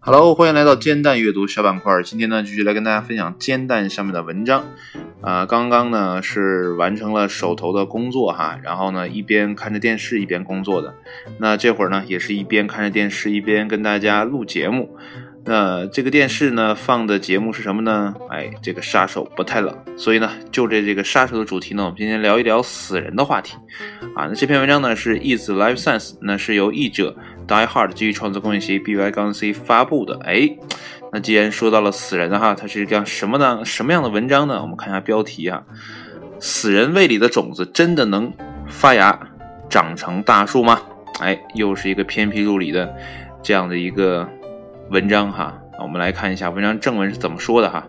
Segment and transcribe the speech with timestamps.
[0.00, 2.02] Hello，欢迎来到煎蛋阅读小板块。
[2.02, 4.64] 今天呢，继续来跟大家分享煎蛋上面的文章。
[5.20, 10.94] 啊，刚刚呢是完成了手头的工作哈，然后呢一边看着电视一边工作的。
[11.38, 14.96] 那这会儿呢也是一边看着电视一边跟大家录节目。
[15.48, 18.14] 那这个电视呢放的节目是什么呢？
[18.28, 23.56] 哎，这个杀手不太冷，所以呢就这这个杀手的主题呢，我们今天聊一聊死人的话题。
[24.14, 27.16] 啊，那这篇文章呢是 Is Life Science，那是由译者
[27.46, 30.20] Die Hard 基于创作工业协议 BY 杠 C 发布的。
[30.22, 30.54] 哎，
[31.12, 33.64] 那既然说到了死人哈，它是一个什么呢？
[33.64, 34.60] 什么样的文章呢？
[34.60, 35.62] 我们看一下标题啊，
[36.38, 38.30] 死人胃里的种子真的能
[38.68, 39.18] 发芽
[39.70, 40.78] 长成大树吗？
[41.20, 42.94] 哎，又是一个偏僻入里的
[43.42, 44.28] 这样的一个。
[44.90, 47.86] 文章哈，我们来看一下文章正文是怎么说的哈。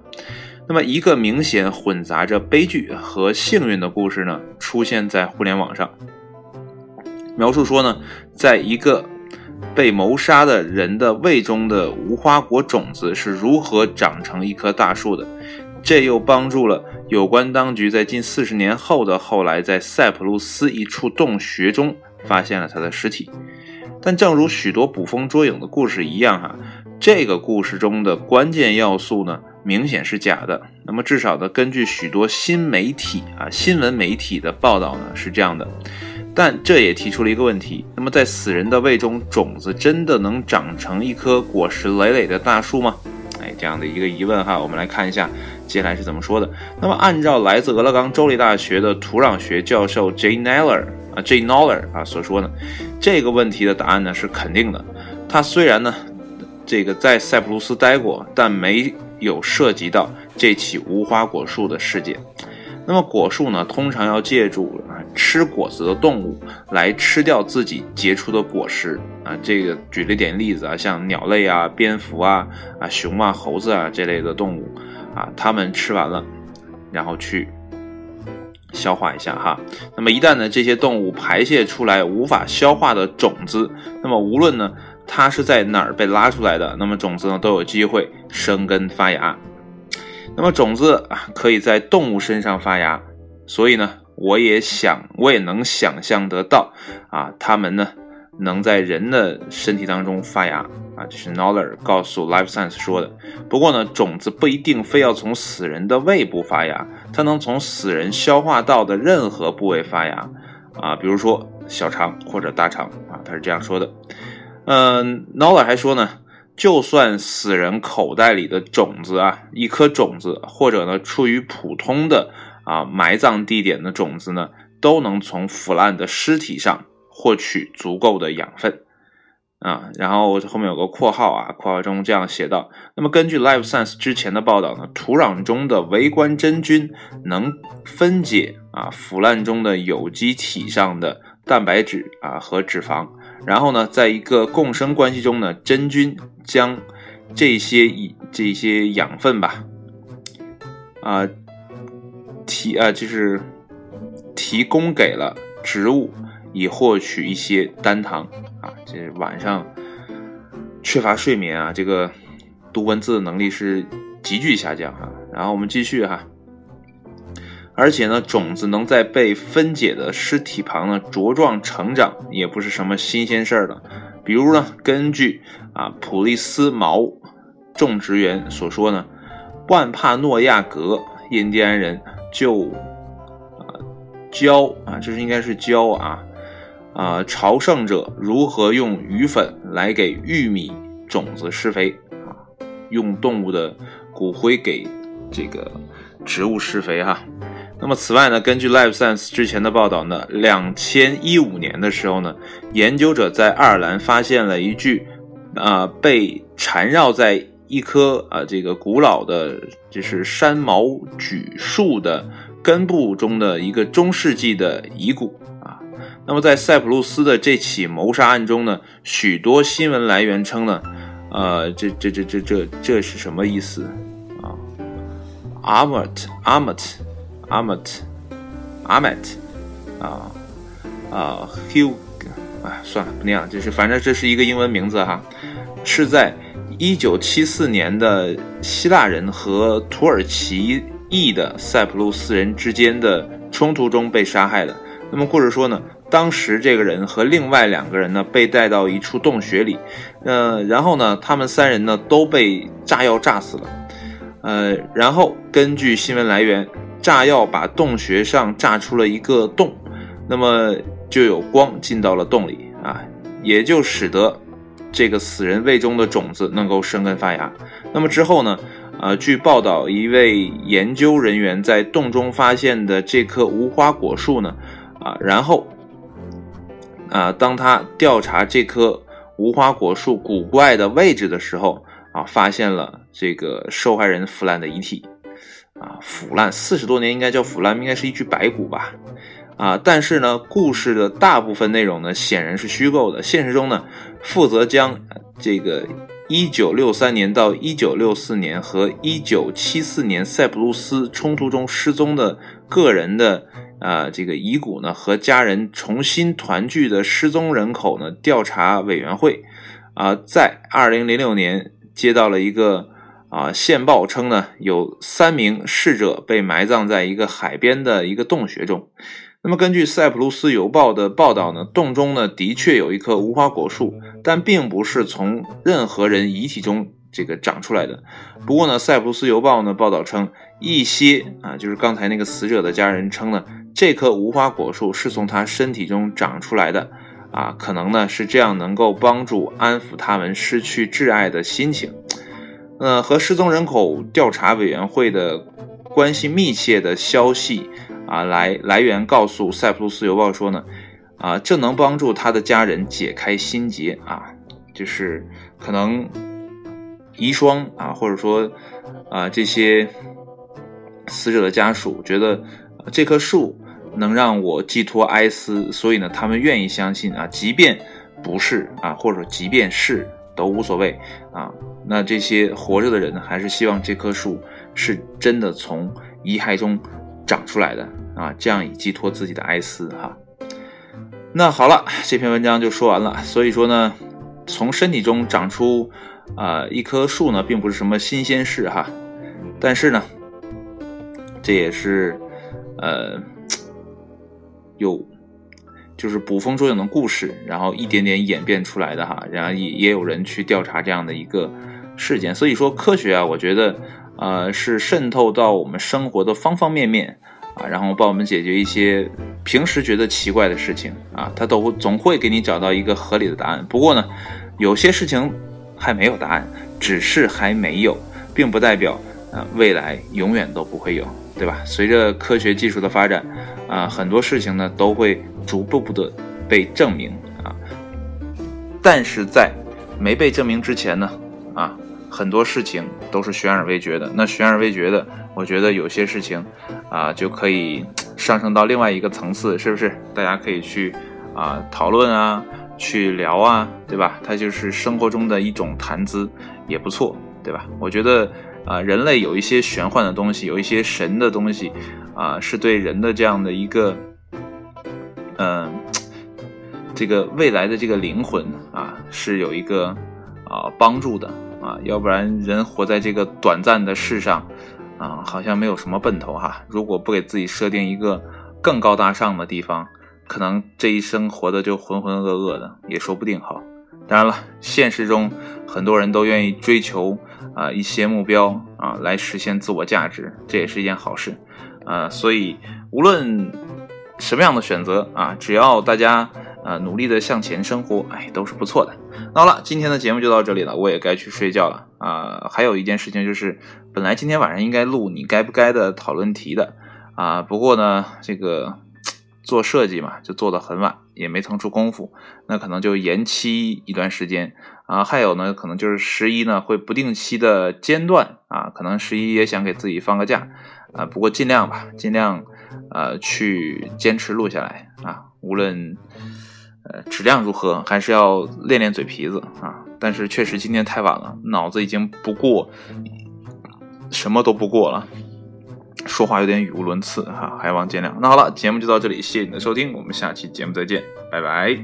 [0.68, 5.90] 那么，一个明显混杂着悲剧和幸运的故事呢，出现在互联网上，
[7.38, 7.98] 描述说呢，
[8.34, 9.06] 在一个
[9.74, 15.26] 被谋杀的人的胃中的无花果种子是如何长成一棵大树的。
[15.82, 23.32] 这又帮助了有关当局在近四十年后的后来，在塞浦路斯一处洞穴中发现了他的尸体。
[24.02, 26.56] 但正如许多捕风捉影的故事一样哈。
[27.00, 30.62] 这个故事中的关键要素呢，明显是假的。
[30.84, 35.66] 那么至少呢，根据许多新媒体啊、新闻媒体的报道呢，是这样的。
[36.36, 42.94] 但这也提出了一个问题：那么在死人的胃中，种子真的能长成一棵果实累累的大树吗？
[43.42, 45.30] 哎，这样的一个疑问哈，我们来看一下
[45.68, 46.50] 接下来是怎么说的。
[46.82, 50.36] 那么按照来自俄勒冈州立大学的土壤学教授 J.
[50.36, 50.84] Neller
[51.16, 51.44] 啊，J.
[51.44, 52.52] Naller 啊所说呢，
[53.00, 54.84] 这个问题的答案呢是肯定的。
[55.30, 55.96] 他虽然呢。
[56.70, 62.16] 这个在塞浦路斯待过，但没有涉及到这起无花果树的事件。
[62.86, 66.40] 那么果树呢，通常要借助啊吃果子的动物
[66.70, 69.36] 来吃掉自己结出的果实啊。
[69.42, 72.48] 这个举了点例子啊，像鸟类啊、蝙蝠啊、
[72.80, 74.70] 啊熊啊、猴子啊这类的动物
[75.16, 76.24] 啊，它们吃完了，
[76.92, 77.48] 然后去
[78.74, 79.60] 消化一下哈。
[79.98, 83.72] 那么一旦呢，这些动物排泄出来无法消化的种子，
[84.04, 84.72] 那么无论呢。
[85.12, 86.76] 它是在哪儿被拉出来的？
[86.78, 89.36] 那么种子呢都有机会生根发芽。
[90.38, 93.02] 那么种子啊可以在动物身上发芽，
[93.48, 96.72] 所以呢我也想我也能想象得到
[97.10, 97.88] 啊它们呢
[98.40, 100.60] 能在人的身体当中发芽
[100.96, 103.12] 啊，这是 Noller 告诉 Life Science 说的。
[103.50, 110.30] 不过呢种子不一定非要从死人的胃部发芽，它能从死人消化道的任何部位发芽
[110.80, 113.92] 啊，比如说小肠或者大肠啊，他是这样说的。
[114.72, 116.20] 嗯，Nola 还说呢，
[116.56, 122.32] 就算死人口袋里的种子啊，一颗种子，或者呢处于普通的
[122.66, 128.84] 啊埋葬地点的种子呢，都能从腐烂的尸体上获取足够的养分
[129.58, 129.90] 啊。
[129.98, 136.92] 然后后面有个括号啊，括号中这样写道：那么根据 Life Science 之前的报道呢，土壤中的微观真菌
[137.26, 137.52] 能
[137.84, 143.08] 分解啊腐烂中的有机体上的蛋白质啊和脂肪。
[143.46, 146.78] 然后呢，在一个共生关系中呢，真菌将
[147.34, 149.64] 这些以这些养分吧，
[151.02, 151.28] 啊
[152.46, 153.42] 提啊就是
[154.36, 156.12] 提供给了植物，
[156.54, 158.28] 以获取一些单糖
[158.62, 158.74] 啊。
[158.86, 159.66] 这晚上
[160.84, 162.12] 缺乏睡眠啊，这个
[162.74, 163.86] 读文字的能力是
[164.22, 165.10] 急剧下降哈。
[165.32, 166.28] 然后我们继续哈。
[167.80, 173.82] 而且呢，种子能在被分解的尸体旁呢茁壮成长，也不是什么新鲜事儿了。
[174.26, 175.42] 比如呢，根据
[175.72, 177.10] 啊普利斯毛
[177.76, 179.06] 种植园所说呢，
[179.70, 181.00] 万帕诺亚格
[181.32, 182.02] 印第安人
[182.34, 182.66] 就
[183.58, 183.80] 啊
[184.30, 186.22] 教啊，这是应该是教啊
[186.94, 190.70] 啊朝圣者如何用鱼粉来给玉米
[191.08, 191.98] 种子施肥
[192.28, 192.36] 啊，
[192.90, 193.74] 用动物的
[194.12, 194.86] 骨灰给
[195.32, 195.72] 这个
[196.26, 197.24] 植物施肥哈。
[197.90, 202.36] 那么，此外呢，根据 Life Science 之前的报道呢，两千一五年的时候呢，
[202.72, 205.08] 研究者在爱尔兰发现了一具，
[205.56, 209.60] 啊，被缠绕在一棵啊这个古老的，
[209.90, 210.84] 就是山毛
[211.18, 212.30] 榉树的
[212.62, 215.80] 根部中的一个中世纪的遗骨啊。
[216.28, 220.80] 那么，在塞浦路斯的这起谋杀案中呢，许多新闻来源称呢，
[221.32, 223.84] 呃，这这这这这这是什么意思
[224.44, 224.54] 啊
[225.64, 226.38] ？Amat，Amat。
[226.44, 226.84] 阿 m 特，
[227.50, 228.38] 阿 t 特，
[228.84, 230.32] 阿麦特啊
[231.12, 231.94] 啊，Hugh，
[232.64, 235.22] 啊，算了，不念了，就是反正这是一个英文名字哈，
[235.84, 236.34] 是在
[236.78, 244.76] 一九七四年的希腊人和土耳其裔的塞浦路斯人之间的冲突中被杀害的。
[245.12, 249.78] 那么故事说呢，当时这个人和另外两个人呢被带到一处洞穴里，
[250.24, 253.64] 呃，然后呢，他们三人呢都被炸药炸死了，
[254.44, 256.68] 呃，然后根据新闻来源，
[257.02, 259.74] 炸药把洞穴上炸出了一个洞，
[260.28, 260.76] 那么
[261.10, 263.02] 就有光进到了洞里啊，
[263.44, 264.38] 也就使得
[264.92, 267.52] 这个死人胃中的种子能够生根发芽。
[267.94, 268.58] 那么之后呢？
[269.02, 274.54] 呃，据报道，一位研究人员在洞中发现的这棵无花果树呢，
[275.00, 275.66] 啊，然后，
[277.10, 279.02] 啊，当他调查这棵
[279.38, 281.82] 无花果树古怪的位置的时候，
[282.12, 285.06] 啊，发现了这个受害人腐烂的遗体，
[285.80, 288.94] 啊，腐烂四十多年应该叫腐烂，应该是一具白骨吧，
[289.58, 293.24] 啊，但是呢，故事的大部分内容呢，显然是虚构的。
[293.24, 293.86] 现实中呢，
[294.22, 295.00] 负责将
[295.40, 295.88] 这个。
[296.32, 302.38] 一九六三年到一九六四年和一九七四年塞浦路斯冲突中失踪的
[302.68, 303.48] 个人的
[303.80, 309.44] 啊这个遗骨呢和家人重新团聚的失踪人口呢调查委员会
[309.96, 312.90] 啊在二零零六年接到了一个
[313.30, 318.90] 啊线报称呢有三名逝者被埋葬在一个海边的一个洞穴中。
[319.42, 328.04] 那么，根据《塞浦路斯邮报》的报道呢，洞中呢的确有一棵无花果树，但并不是从任何人遗体中这个长出来的。
[328.46, 330.28] 不过呢，《塞浦路斯邮报》呢报道称，
[330.60, 336.92] 一些啊，就是刚才那个死者的家人称呢，这棵无花果树是从他身体中长出来的，
[337.32, 341.94] 啊，可能呢是这样能够帮助安抚他们失去挚爱的心情。
[342.80, 345.38] 呃，和失踪人口调查委员会的
[345.84, 347.70] 关系密切的消息。
[348.08, 350.64] 啊，来来源告诉《塞浦路斯邮报》说呢，
[351.20, 354.34] 啊，这能帮助他的家人解开心结啊，
[354.74, 355.24] 就是
[355.60, 356.10] 可能
[357.16, 358.52] 遗孀啊，或者说
[359.12, 359.88] 啊这些
[361.06, 362.42] 死者的家属觉得
[362.92, 363.56] 这棵树
[363.96, 367.80] 能让我寄托哀思，所以呢，他们愿意相信啊，即便
[368.24, 370.98] 不是啊，或者说即便是都无所谓
[371.32, 371.52] 啊，
[371.86, 374.40] 那这些活着的人呢，还是希望这棵树
[374.74, 375.94] 是真的从
[376.24, 376.80] 遗骸中。
[377.28, 380.18] 长出来的啊，这样以寄托自己的哀思哈。
[381.32, 383.16] 那好了，这篇文章就说完了。
[383.18, 383.94] 所以说呢，
[384.48, 385.92] 从身体中长出
[386.36, 388.90] 啊一棵树呢，并不是什么新鲜事哈。
[389.60, 390.02] 但是呢，
[391.44, 392.20] 这也是
[392.80, 393.22] 呃
[394.78, 395.08] 有
[396.00, 399.24] 就是捕风捉影的故事，然后一点点演变出来的哈。
[399.32, 401.48] 然后也也有人去调查这样的一个
[401.96, 402.34] 事件。
[402.34, 403.76] 所以说科学啊，我觉得。
[404.22, 407.18] 呃，是渗透到我们生活的方方面面
[407.56, 409.10] 啊，然后帮我们解决一些
[409.46, 413.66] 平时觉得奇怪的事情啊，它都总会给你找到一个合理的答案。
[413.70, 414.04] 不过呢，
[414.58, 415.32] 有些事情
[415.78, 416.46] 还没有答案，
[416.82, 417.98] 只是还没有，
[418.34, 419.00] 并不代表
[419.32, 421.08] 啊未来永远都不会有，
[421.40, 421.58] 对吧？
[421.66, 423.26] 随着科学技术的发展
[423.68, 426.12] 啊，很多事情呢都会逐步步的
[426.48, 427.12] 被证明
[427.44, 427.56] 啊，
[428.84, 429.52] 但是在
[429.98, 431.10] 没被证明之前呢，
[431.56, 431.76] 啊。
[432.12, 435.06] 很多事情都是悬而未决的，那悬而未决的，
[435.36, 436.44] 我觉得有些事情，
[436.90, 437.86] 啊，就可以
[438.18, 439.96] 上升到另外一个层次，是不是？
[440.12, 440.92] 大家可以去
[441.36, 442.44] 啊讨论啊，
[442.80, 444.20] 去聊啊，对吧？
[444.24, 446.28] 它就是生活中的一种谈资，
[446.68, 447.68] 也不错，对吧？
[447.80, 448.30] 我觉得
[448.66, 451.72] 啊，人类有一些玄幻的东西，有一些神的东西，
[452.16, 453.96] 啊，是对人的这样的一个，
[455.38, 455.74] 嗯，
[456.94, 459.96] 这个未来的这个灵魂啊，是有一个
[460.46, 461.30] 啊帮助的。
[461.62, 464.48] 啊，要不然人活在这个短暂的世上，
[464.98, 466.64] 啊，好像没有什么奔头哈。
[466.70, 468.24] 如果不给自己设定一个
[468.62, 469.86] 更高大上的地方，
[470.26, 473.62] 可能这一生活的就浑浑噩噩的，也说不定哈。
[474.10, 475.32] 当然了，现实中
[475.68, 477.18] 很多人都愿意追求
[477.56, 481.38] 啊一些目标啊，来实现自我价值，这也是一件好事
[481.86, 482.10] 啊。
[482.10, 482.58] 所以
[482.92, 483.52] 无论
[484.18, 486.30] 什么样的选择啊，只要大家。
[486.62, 488.94] 啊，努力的向前生活，哎，都是不错的。
[489.34, 492.50] 那好了，今天的节目就到这里了，我也该去睡觉了啊。
[492.52, 493.58] 还有一件事情就是，
[493.94, 496.74] 本来今天晚上应该录你该不该的讨论题的
[497.16, 498.78] 啊，不过呢，这个
[499.42, 502.12] 做设计嘛，就做的很晚，也没腾出功夫，
[502.48, 504.56] 那可能就延期一段时间
[504.88, 505.04] 啊。
[505.04, 510.48] 还有呢，可能就是十一呢会不定期的间断啊，可能十一也想给自己放个假
[510.94, 512.46] 啊，不过尽量吧，尽量
[512.90, 515.98] 呃去坚持录下来啊，无论。
[516.92, 519.84] 呃，质量如何，还是要练练嘴皮子啊！
[520.00, 522.72] 但是确实今天太晚了，脑子已经不过，
[524.10, 525.06] 什么都不过了，
[526.06, 528.12] 说话有点语无伦次哈，还望见谅。
[528.22, 531.78] 那好了，节目就到这里，谢谢你的收听，我们下期节目再见，拜拜。